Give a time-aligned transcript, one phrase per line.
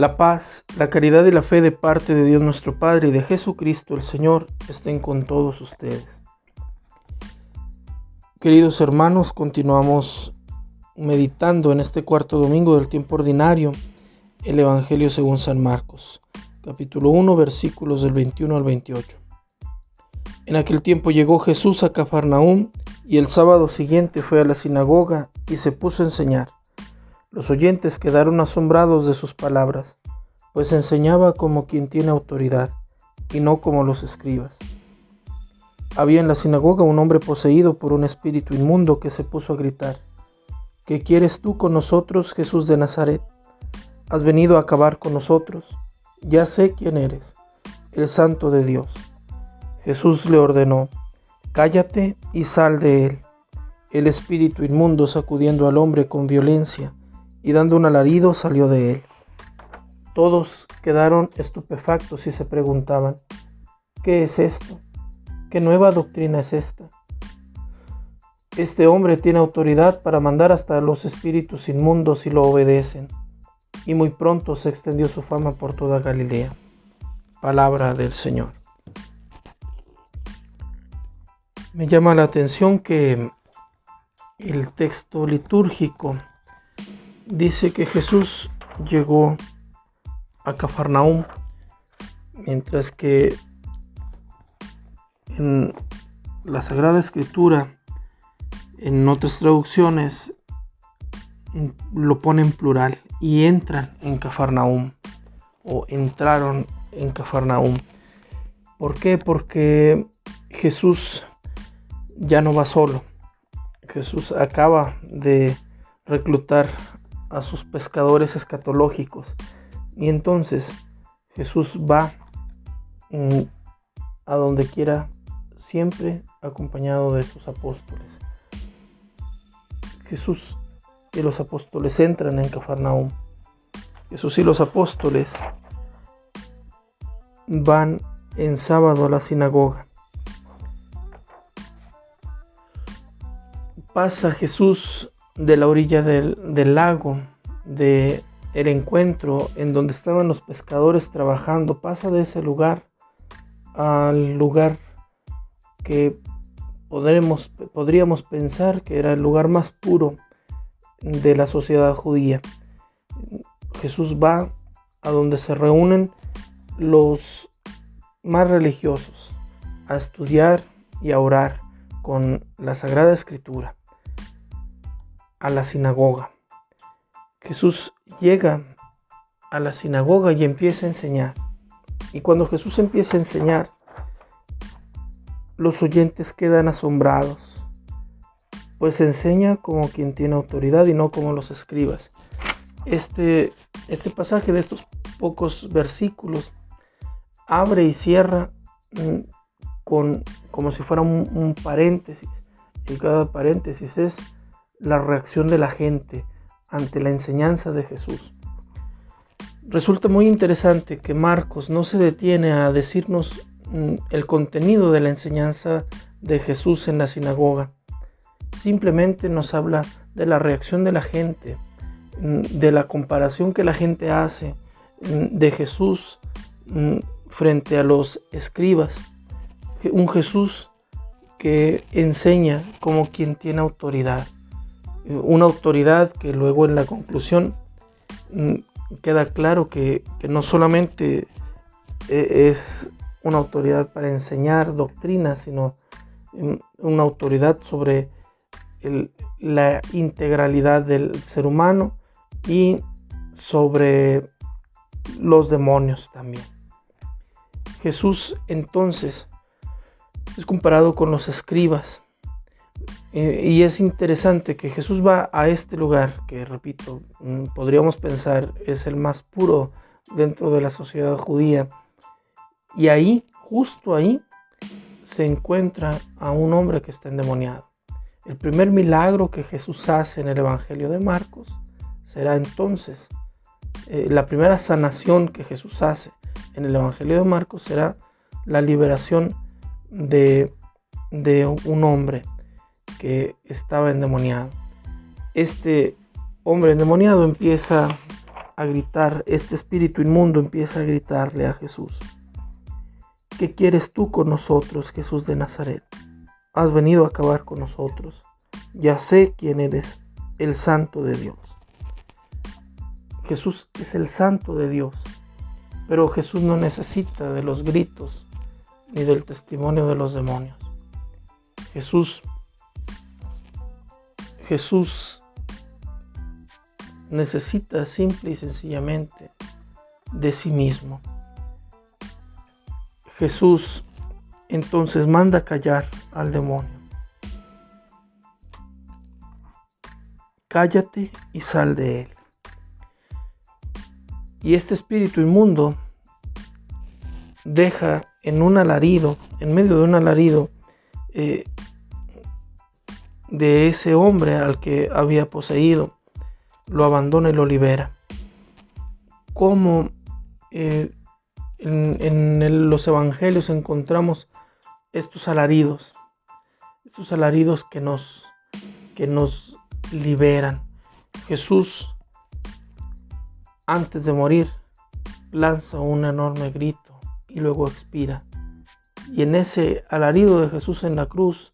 [0.00, 3.22] La paz, la caridad y la fe de parte de Dios nuestro Padre y de
[3.22, 6.22] Jesucristo el Señor estén con todos ustedes.
[8.40, 10.32] Queridos hermanos, continuamos
[10.96, 13.72] meditando en este cuarto domingo del tiempo ordinario
[14.44, 16.22] el Evangelio según San Marcos,
[16.62, 19.18] capítulo 1, versículos del 21 al 28.
[20.46, 22.70] En aquel tiempo llegó Jesús a Cafarnaúm
[23.04, 26.48] y el sábado siguiente fue a la sinagoga y se puso a enseñar.
[27.32, 29.98] Los oyentes quedaron asombrados de sus palabras,
[30.52, 32.70] pues enseñaba como quien tiene autoridad
[33.32, 34.58] y no como los escribas.
[35.94, 39.56] Había en la sinagoga un hombre poseído por un espíritu inmundo que se puso a
[39.56, 39.96] gritar,
[40.84, 43.22] ¿Qué quieres tú con nosotros, Jesús de Nazaret?
[44.08, 45.78] ¿Has venido a acabar con nosotros?
[46.20, 47.36] Ya sé quién eres,
[47.92, 48.92] el santo de Dios.
[49.84, 50.88] Jesús le ordenó,
[51.52, 53.22] Cállate y sal de él.
[53.92, 56.92] El espíritu inmundo sacudiendo al hombre con violencia,
[57.42, 59.02] y dando un alarido salió de él.
[60.14, 63.16] Todos quedaron estupefactos y se preguntaban,
[64.02, 64.80] ¿qué es esto?
[65.50, 66.88] ¿Qué nueva doctrina es esta?
[68.56, 73.08] Este hombre tiene autoridad para mandar hasta los espíritus inmundos y lo obedecen.
[73.86, 76.52] Y muy pronto se extendió su fama por toda Galilea.
[77.40, 78.52] Palabra del Señor.
[81.72, 83.30] Me llama la atención que
[84.38, 86.16] el texto litúrgico
[87.30, 88.50] dice que Jesús
[88.84, 89.36] llegó
[90.44, 91.24] a Cafarnaúm,
[92.34, 93.34] mientras que
[95.38, 95.72] en
[96.44, 97.78] la Sagrada Escritura,
[98.78, 100.34] en otras traducciones,
[101.94, 104.92] lo pone en plural y entran en Cafarnaúm
[105.62, 107.76] o entraron en Cafarnaúm.
[108.78, 109.18] ¿Por qué?
[109.18, 110.06] Porque
[110.48, 111.24] Jesús
[112.16, 113.02] ya no va solo.
[113.88, 115.56] Jesús acaba de
[116.06, 116.70] reclutar
[117.30, 119.34] a sus pescadores escatológicos.
[119.96, 120.74] Y entonces
[121.34, 122.12] Jesús va
[123.10, 123.42] mm,
[124.26, 125.08] a donde quiera,
[125.56, 128.18] siempre acompañado de sus apóstoles.
[130.06, 130.58] Jesús
[131.12, 133.10] y los apóstoles entran en Cafarnaúm.
[134.10, 135.38] Jesús y los apóstoles
[137.46, 138.00] van
[138.36, 139.86] en sábado a la sinagoga.
[143.92, 147.18] Pasa Jesús de la orilla del, lago,
[147.64, 152.84] de el encuentro en donde estaban los pescadores trabajando, pasa de ese lugar
[153.74, 154.78] al lugar
[155.82, 156.20] que
[156.88, 160.16] podremos, podríamos pensar que era el lugar más puro
[161.00, 162.42] de la sociedad judía.
[163.80, 164.52] Jesús va
[165.00, 166.10] a donde se reúnen
[166.76, 167.48] los
[168.22, 169.34] más religiosos
[169.88, 170.64] a estudiar
[171.00, 171.60] y a orar
[172.02, 173.79] con la Sagrada Escritura
[175.40, 176.30] a la sinagoga.
[177.40, 178.76] Jesús llega
[179.50, 181.34] a la sinagoga y empieza a enseñar.
[182.12, 183.70] Y cuando Jesús empieza a enseñar,
[185.56, 187.66] los oyentes quedan asombrados,
[188.78, 192.10] pues enseña como quien tiene autoridad y no como los escribas.
[192.86, 193.52] Este,
[193.88, 194.86] este pasaje de estos
[195.18, 196.52] pocos versículos
[197.46, 198.52] abre y cierra
[198.92, 199.30] mm,
[199.84, 202.30] con, como si fuera un, un paréntesis.
[202.88, 204.18] Y cada paréntesis es
[204.80, 206.24] la reacción de la gente
[206.68, 208.34] ante la enseñanza de Jesús.
[209.62, 215.10] Resulta muy interesante que Marcos no se detiene a decirnos mm, el contenido de la
[215.10, 215.84] enseñanza
[216.20, 217.70] de Jesús en la sinagoga.
[218.62, 219.82] Simplemente nos habla
[220.14, 221.56] de la reacción de la gente,
[222.20, 224.54] mm, de la comparación que la gente hace
[225.02, 226.18] mm, de Jesús
[227.28, 228.96] frente a los escribas.
[229.90, 230.70] Un Jesús
[231.38, 234.26] que enseña como quien tiene autoridad
[235.10, 237.54] una autoridad que luego en la conclusión
[238.32, 238.54] mm,
[239.02, 241.26] queda claro que, no solamente
[242.08, 242.90] e, es
[243.22, 245.76] una autoridad para enseñar doctrina, sino
[246.32, 248.08] mm, una autoridad sobre
[249.38, 251.98] la integralidad del ser humano
[252.48, 252.80] y
[253.34, 254.30] sobre
[255.18, 256.44] los demonios también.
[257.82, 259.28] Jesús entonces
[260.36, 262.02] es comparado con los escribas
[263.12, 268.52] eh, y es interesante que Jesús va a este lugar, que repito, mm, podríamos pensar
[268.66, 269.72] es el más puro
[270.14, 271.68] dentro de la sociedad judía.
[272.76, 274.22] Y ahí, justo ahí,
[275.04, 277.68] se encuentra a un hombre que está endemoniado.
[278.26, 281.48] El primer milagro que Jesús hace en el Evangelio de Marcos
[282.04, 283.08] será entonces,
[283.88, 286.12] eh, la primera sanación que Jesús hace
[286.54, 287.96] en el Evangelio de Marcos será
[288.44, 289.34] la liberación
[289.90, 290.54] de,
[291.10, 292.22] de un hombre
[293.00, 294.50] que estaba endemoniado.
[295.32, 295.96] Este
[296.42, 297.88] hombre endemoniado empieza
[298.56, 301.98] a gritar, este espíritu inmundo empieza a gritarle a Jesús.
[303.38, 305.82] ¿Qué quieres tú con nosotros, Jesús de Nazaret?
[306.52, 308.22] Has venido a acabar con nosotros.
[308.74, 310.02] Ya sé quién eres,
[310.38, 311.38] el santo de Dios.
[313.24, 315.04] Jesús es el santo de Dios,
[315.88, 318.26] pero Jesús no necesita de los gritos
[318.92, 320.58] ni del testimonio de los demonios.
[321.72, 322.22] Jesús
[324.50, 325.22] Jesús
[327.08, 329.30] necesita simple y sencillamente
[330.12, 331.00] de sí mismo.
[333.16, 333.84] Jesús
[334.48, 336.68] entonces manda callar al demonio.
[340.48, 342.08] Cállate y sal de él.
[344.42, 345.76] Y este espíritu inmundo
[347.44, 350.50] deja en un alarido, en medio de un alarido,
[351.14, 351.44] eh,
[353.30, 355.94] de ese hombre al que había poseído,
[356.66, 357.92] lo abandona y lo libera.
[359.32, 359.90] Como
[360.50, 360.92] eh,
[361.58, 364.28] en, los evangelios encontramos
[364.92, 365.92] estos alaridos,
[366.84, 368.24] estos alaridos que nos,
[368.94, 369.56] que nos
[369.92, 370.62] liberan.
[371.26, 371.88] Jesús,
[373.66, 374.50] antes de morir,
[375.30, 376.98] lanza un enorme grito
[377.28, 378.24] y luego expira.
[379.12, 381.52] Y en ese alarido de Jesús en la cruz,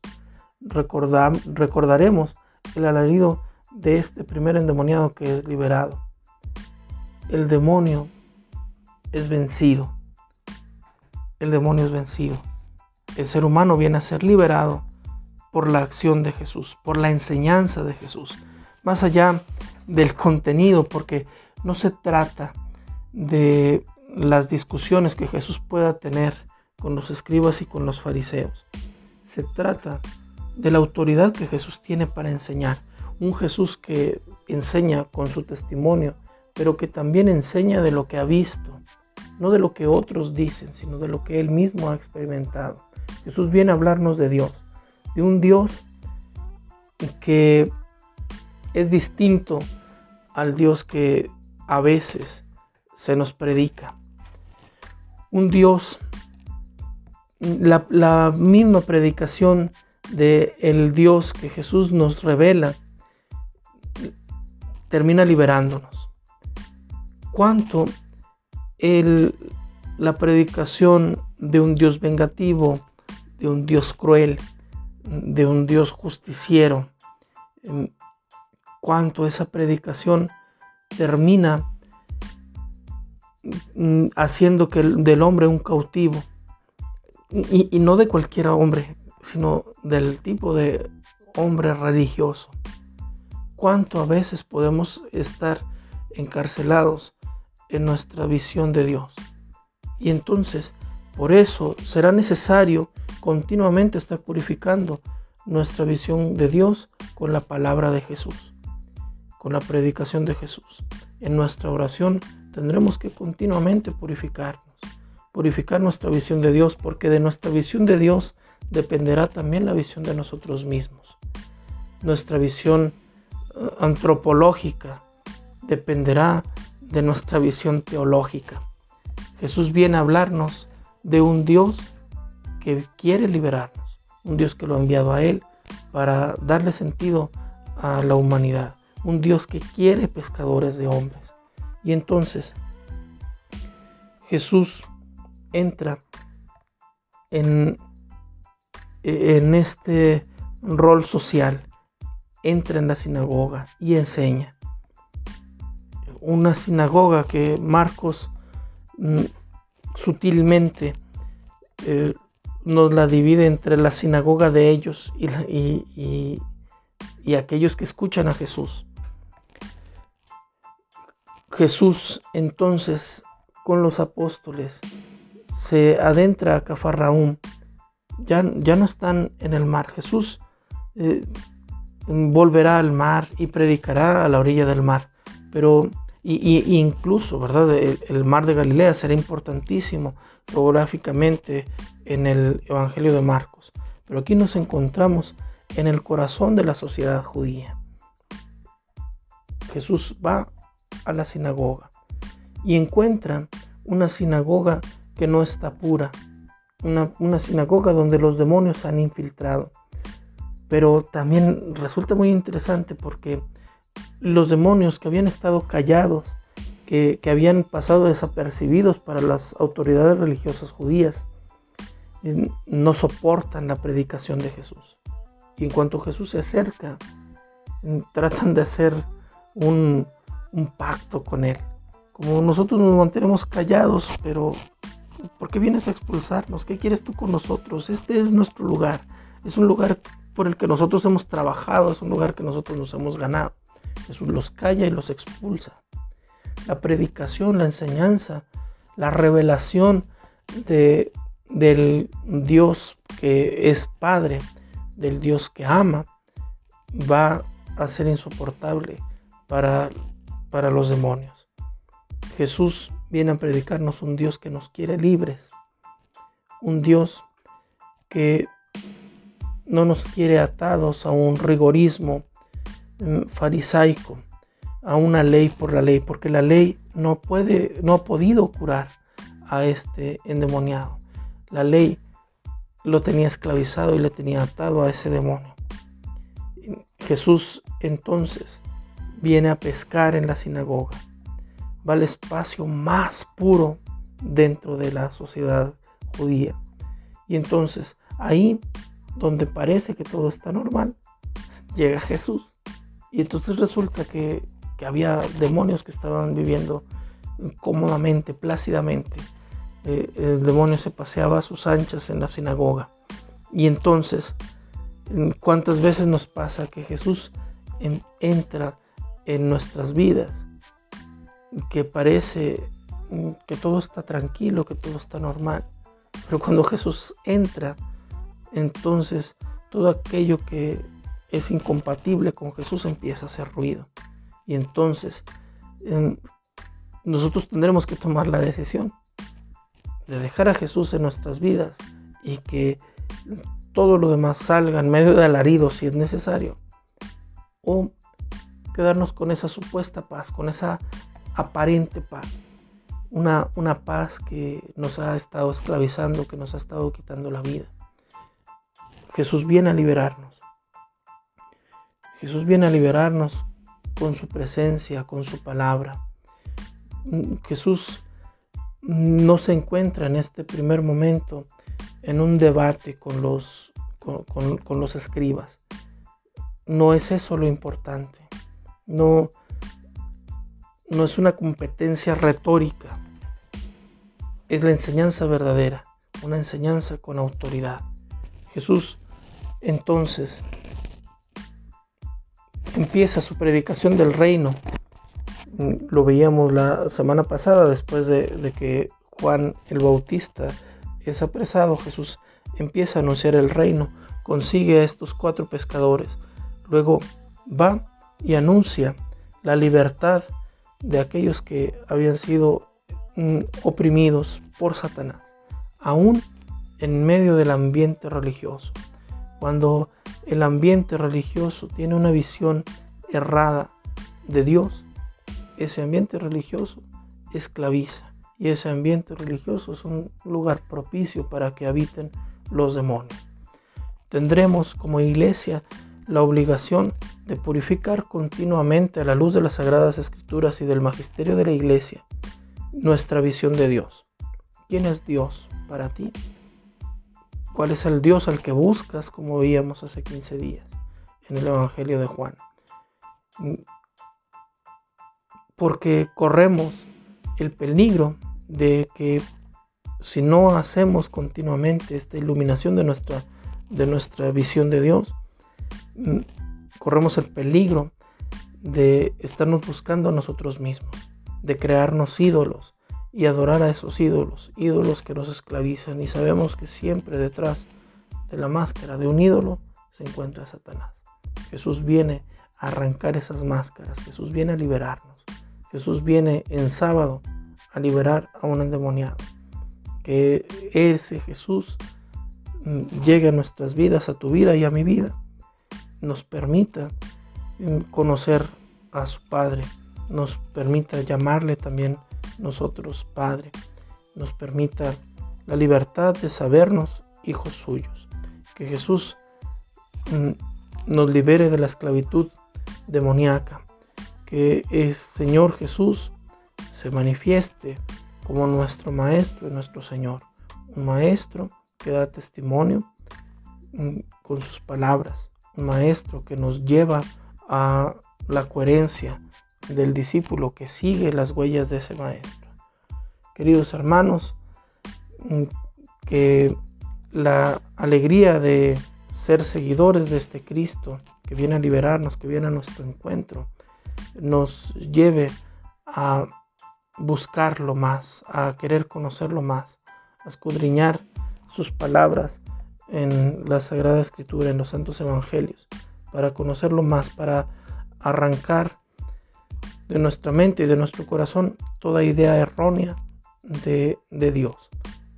[0.68, 2.34] recordaremos
[2.74, 3.42] el alarido
[3.72, 6.00] de este primer endemoniado que es liberado.
[7.28, 8.08] El demonio
[9.12, 9.92] es vencido.
[11.38, 12.38] El demonio es vencido.
[13.16, 14.84] El ser humano viene a ser liberado
[15.52, 18.42] por la acción de Jesús, por la enseñanza de Jesús.
[18.82, 19.40] Más allá
[19.86, 21.26] del contenido, porque
[21.64, 22.52] no se trata
[23.12, 23.84] de
[24.14, 26.34] las discusiones que Jesús pueda tener
[26.80, 28.66] con los escribas y con los fariseos.
[29.24, 30.00] Se trata
[30.56, 32.79] de la autoridad que Jesús tiene para enseñar.
[33.20, 36.14] Un Jesús que enseña con su testimonio,
[36.55, 38.81] pero que también enseña de lo que ha visto,
[39.38, 42.87] no de lo que otros dicen, sino de lo que él mismo ha experimentado.
[43.25, 44.53] Jesús viene a hablarnos de Dios,
[45.14, 45.82] de un Dios
[47.20, 47.70] que
[48.73, 49.59] es distinto
[50.32, 51.31] al Dios que
[51.67, 52.44] a veces
[52.97, 53.97] se nos predica.
[55.31, 55.99] Un Dios,
[57.41, 59.70] la, la misma predicación
[60.12, 62.75] de el Dios que Jesús nos revela
[64.88, 65.94] termina liberándonos.
[67.32, 67.87] Cuánto
[68.79, 69.35] el,
[69.99, 72.81] la predicación de un Dios vengativo,
[73.38, 74.38] de un Dios cruel,
[75.05, 76.88] de un Dios justiciero,
[77.62, 77.88] em,
[78.81, 80.31] cuánto esa predicación
[80.97, 81.64] termina
[83.75, 86.23] mm, haciendo que del hombre un cautivo.
[87.31, 90.88] Y, y no de cualquier hombre, sino del tipo de
[91.37, 92.49] hombre religioso.
[93.56, 95.61] Cuánto a veces podemos estar
[96.11, 97.14] encarcelados
[97.69, 99.12] en nuestra visión de Dios.
[99.99, 100.73] Y entonces,
[101.17, 102.90] por eso será necesario
[103.20, 105.00] continuamente estar purificando
[105.44, 108.55] nuestra visión de Dios con la palabra de Jesús,
[109.38, 110.84] con la predicación de Jesús.
[111.19, 112.20] En nuestra oración
[112.52, 114.76] tendremos que continuamente purificarnos,
[115.32, 118.36] purificar nuestra visión de Dios, porque de nuestra visión de Dios
[118.70, 121.16] dependerá también la visión de nosotros mismos.
[122.02, 122.92] Nuestra visión
[123.54, 125.02] eh, antropológica
[125.62, 126.42] dependerá
[126.80, 128.62] de nuestra visión teológica.
[129.40, 130.69] Jesús viene a hablarnos
[131.02, 131.76] de un Dios
[132.61, 135.42] que quiere liberarnos, un Dios que lo ha enviado a Él
[135.92, 137.30] para darle sentido
[137.80, 141.23] a la humanidad, un Dios que quiere pescadores de hombres.
[141.85, 142.54] Y entonces
[144.28, 144.83] Jesús
[145.52, 145.99] entra
[147.30, 147.78] en
[149.08, 150.26] en este
[150.62, 151.62] rol social,
[152.42, 154.56] entra en la sinagoga y enseña.
[156.20, 158.28] Una sinagoga que Marcos
[158.98, 159.26] mm,
[159.94, 160.92] sutilmente
[161.86, 162.14] eh,
[162.64, 166.42] nos la divide entre la sinagoga de ellos y,
[167.22, 168.86] y aquellos que escuchan a Jesús.
[171.52, 173.22] Jesús entonces
[173.64, 174.80] con los apóstoles
[175.62, 177.36] se adentra a Cafarraúm
[178.18, 179.90] ya, no están en el mar.
[179.90, 180.40] Jesús
[180.94, 181.25] eh,
[182.06, 185.11] volverá al mar y predicará a la orilla del mar.
[185.52, 185.90] Pero,
[186.23, 187.75] y, incluso, ¿verdad?
[187.75, 190.14] El, mar de Galilea será importantísimo
[190.46, 191.64] geográficamente
[192.04, 193.73] en el Evangelio de Marcos.
[194.06, 195.35] Pero aquí nos encontramos
[195.76, 197.78] en el corazón de la sociedad judía.
[199.73, 200.49] Jesús va
[201.04, 201.90] a la sinagoga
[202.64, 203.49] y encuentra
[203.85, 204.80] una sinagoga
[205.14, 206.11] que no está pura,
[206.83, 209.73] una, sinagoga donde los demonios han infiltrado.
[210.68, 213.42] Pero también resulta muy interesante porque
[214.21, 216.25] los demonios que habían estado callados
[216.87, 221.25] que, habían pasado desapercibidos para las autoridades religiosas judías.
[222.64, 224.97] No soportan la predicación de Jesús.
[225.56, 226.97] Y en cuanto Jesús se acerca,
[228.12, 228.95] tratan de hacer
[229.54, 230.06] un,
[230.52, 231.56] un pacto con Él.
[232.12, 234.52] Como nosotros nos mantenemos callados, pero
[235.38, 236.64] ¿por qué vienes a expulsarnos?
[236.64, 237.90] ¿Qué quieres tú con nosotros?
[237.90, 239.02] Este es nuestro lugar.
[239.45, 239.99] Es un lugar
[240.35, 243.54] por el que nosotros hemos trabajado, es un lugar que nosotros nos hemos ganado.
[244.06, 245.80] Jesús los calla y los expulsa.
[246.66, 248.45] La predicación, la enseñanza,
[248.97, 250.04] la revelación
[250.66, 251.12] de,
[251.49, 254.38] del Dios que es Padre,
[254.97, 256.06] del Dios que ama,
[257.11, 257.45] va
[257.76, 258.99] a ser insoportable
[259.47, 259.90] para,
[260.50, 261.49] para los demonios.
[262.37, 265.49] Jesús viene a predicarnos un Dios que nos quiere libres,
[266.61, 267.25] un Dios
[268.11, 268.46] que
[269.64, 272.25] no nos quiere atados a un rigorismo
[272.99, 274.18] mm, farisaico,
[274.82, 278.88] a una ley por la ley, porque la ley no puede, no ha podido curar
[279.49, 280.99] a este endemoniado.
[281.49, 281.99] La ley
[282.85, 285.54] lo tenía esclavizado y le tenía atado a ese demonio.
[286.99, 288.61] Jesús entonces
[289.23, 290.99] viene a pescar en la sinagoga.
[291.88, 293.78] Va al espacio más puro
[294.23, 295.75] dentro de la sociedad
[296.16, 296.55] judía.
[297.28, 298.61] Y entonces ahí
[299.16, 300.95] donde parece que todo está normal,
[301.75, 302.52] llega Jesús.
[303.11, 304.43] Y entonces resulta que,
[304.87, 306.85] había demonios que estaban viviendo
[307.61, 309.16] cómodamente, plácidamente.
[309.85, 312.90] Eh, el demonio se paseaba a sus anchas en la sinagoga.
[313.52, 314.35] Y entonces,
[315.40, 317.33] ¿cuántas veces nos pasa que Jesús
[318.21, 318.78] entra
[319.25, 320.31] en nuestras vidas?
[321.70, 322.62] Que parece
[323.10, 325.64] mm, que todo está tranquilo, que todo está normal.
[326.26, 327.76] Pero cuando Jesús entra,
[328.52, 329.36] entonces
[329.70, 330.80] todo aquello que
[331.30, 333.86] es incompatible con Jesús empieza a hacer ruido.
[334.46, 335.25] Y entonces
[337.04, 338.92] nosotros tendremos que tomar la decisión
[340.06, 341.76] de dejar a Jesús en nuestras vidas
[342.22, 342.78] y que
[343.72, 346.58] todo lo demás salga en medio de alarido si es necesario.
[347.62, 347.90] O
[348.75, 350.78] quedarnos con esa supuesta paz, con esa
[351.37, 352.26] aparente paz.
[353.11, 357.66] Una, una paz que nos ha estado esclavizando, que nos ha estado quitando la vida.
[359.14, 360.35] Jesús viene a liberarnos.
[362.19, 363.37] Jesús viene a liberarnos
[363.99, 366.02] con su presencia, con su palabra.
[367.45, 368.05] Jesús
[368.83, 371.47] no se encuentra en este primer momento
[372.02, 375.59] en un debate con los, con, los escribas.
[376.66, 378.19] No es eso lo importante.
[378.87, 379.31] No,
[380.90, 382.99] no es una competencia retórica.
[384.49, 385.85] Es la enseñanza verdadera,
[386.23, 387.81] una enseñanza con autoridad.
[388.52, 388.99] Jesús
[389.61, 390.43] entonces
[392.76, 394.52] empieza su predicación del reino.
[395.90, 398.88] Lo veíamos la semana pasada después de, que
[399.21, 400.49] Juan el Bautista
[401.05, 401.76] es apresado.
[401.76, 402.19] Jesús
[402.57, 403.90] empieza a anunciar el reino,
[404.23, 406.09] consigue a estos cuatro pescadores.
[406.69, 407.00] Luego
[407.49, 407.87] va
[408.23, 408.95] y anuncia
[409.43, 410.25] la libertad
[410.80, 412.68] de aquellos que habían sido
[413.16, 415.23] mm, oprimidos por Satanás,
[415.78, 416.23] aún
[416.78, 418.73] en medio del ambiente religioso.
[419.38, 419.88] Cuando
[420.26, 422.64] el ambiente religioso tiene una visión
[423.11, 423.71] errada
[424.28, 424.85] de Dios,
[425.56, 426.83] ese ambiente religioso
[427.33, 432.11] esclaviza y ese ambiente religioso es un lugar propicio para que habiten
[432.50, 433.26] los demonios.
[434.09, 435.62] Tendremos como iglesia
[436.06, 436.94] la obligación
[437.25, 441.52] de purificar continuamente a la luz de las sagradas escrituras y del magisterio de la
[441.52, 442.04] iglesia
[442.72, 444.06] nuestra visión de Dios.
[444.68, 446.12] ¿Quién es Dios para ti?
[447.56, 450.66] cuál es el Dios al que buscas, como veíamos hace 15 días
[451.30, 452.36] en el Evangelio de Juan.
[455.56, 456.75] Porque corremos
[457.38, 459.22] el peligro de que
[460.02, 463.25] si no hacemos continuamente esta iluminación de nuestra,
[463.70, 465.14] de nuestra visión de Dios,
[466.79, 467.93] corremos el peligro
[468.61, 470.95] de estarnos buscando a nosotros mismos,
[471.43, 472.76] de crearnos ídolos,
[473.17, 477.65] y adorar a esos ídolos, ídolos que nos esclavizan y sabemos que siempre detrás
[478.31, 480.93] de la máscara de un ídolo se encuentra Satanás.
[481.49, 482.23] Jesús viene
[482.59, 485.25] a arrancar esas máscaras, Jesús viene a liberarnos,
[485.73, 487.23] Jesús viene en sábado
[487.73, 489.17] a liberar a un endemoniado.
[490.03, 491.79] Que ese Jesús
[492.67, 495.19] mm, llegue a nuestras vidas, a tu vida y a mi vida,
[496.00, 496.88] nos permita
[497.59, 498.49] mm, conocer
[498.93, 499.62] a su Padre,
[500.09, 501.99] nos permita llamarle también
[502.38, 503.50] nosotros, Padre,
[504.15, 504.95] nos permita
[505.47, 508.09] la libertad de sabernos hijos suyos.
[508.55, 509.17] Que Jesús
[510.11, 510.33] mm,
[510.87, 512.31] nos libere de la esclavitud
[512.87, 513.62] demoníaca.
[514.25, 516.12] Que el Señor Jesús
[516.73, 517.79] se manifieste
[518.26, 520.23] como nuestro Maestro y nuestro Señor.
[520.75, 521.49] Un Maestro
[521.79, 522.83] que da testimonio
[523.73, 525.31] mm, con sus palabras.
[525.56, 527.00] Maestro que nos lleva
[527.48, 527.94] a
[528.28, 529.20] la coherencia
[529.68, 532.50] del discípulo que sigue las huellas de ese Maestro.
[533.34, 534.34] Queridos hermanos,
[535.28, 535.44] mm,
[536.06, 536.56] que
[537.12, 538.78] la alegría de
[539.12, 543.48] ser seguidores de este Cristo que viene a liberarnos, que viene a nuestro encuentro,
[544.14, 545.30] nos lleve
[545.86, 546.26] a
[546.98, 549.78] buscarlo más, a querer conocerlo más,
[550.25, 551.04] a escudriñar
[551.54, 552.40] sus palabras
[552.88, 555.66] en la Sagrada Escritura, en los Santos Evangelios,
[556.12, 557.49] para conocerlo más, para
[558.00, 558.78] arrancar
[559.88, 562.97] de nuestra mente y de nuestro corazón toda idea errónea
[563.43, 564.57] de, de Dios.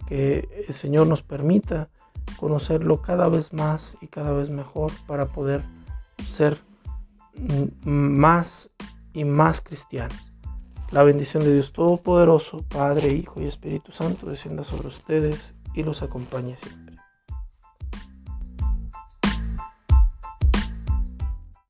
[0.06, 1.88] Que el Señor nos permita
[2.38, 5.64] conocerlo cada vez más y cada vez mejor para poder
[6.34, 6.58] ser
[7.84, 8.70] más
[9.12, 10.32] y más cristianos.
[10.90, 16.02] La bendición de Dios Todopoderoso, Padre, Hijo y Espíritu Santo, descienda sobre ustedes y los
[16.02, 16.87] acompañe siempre.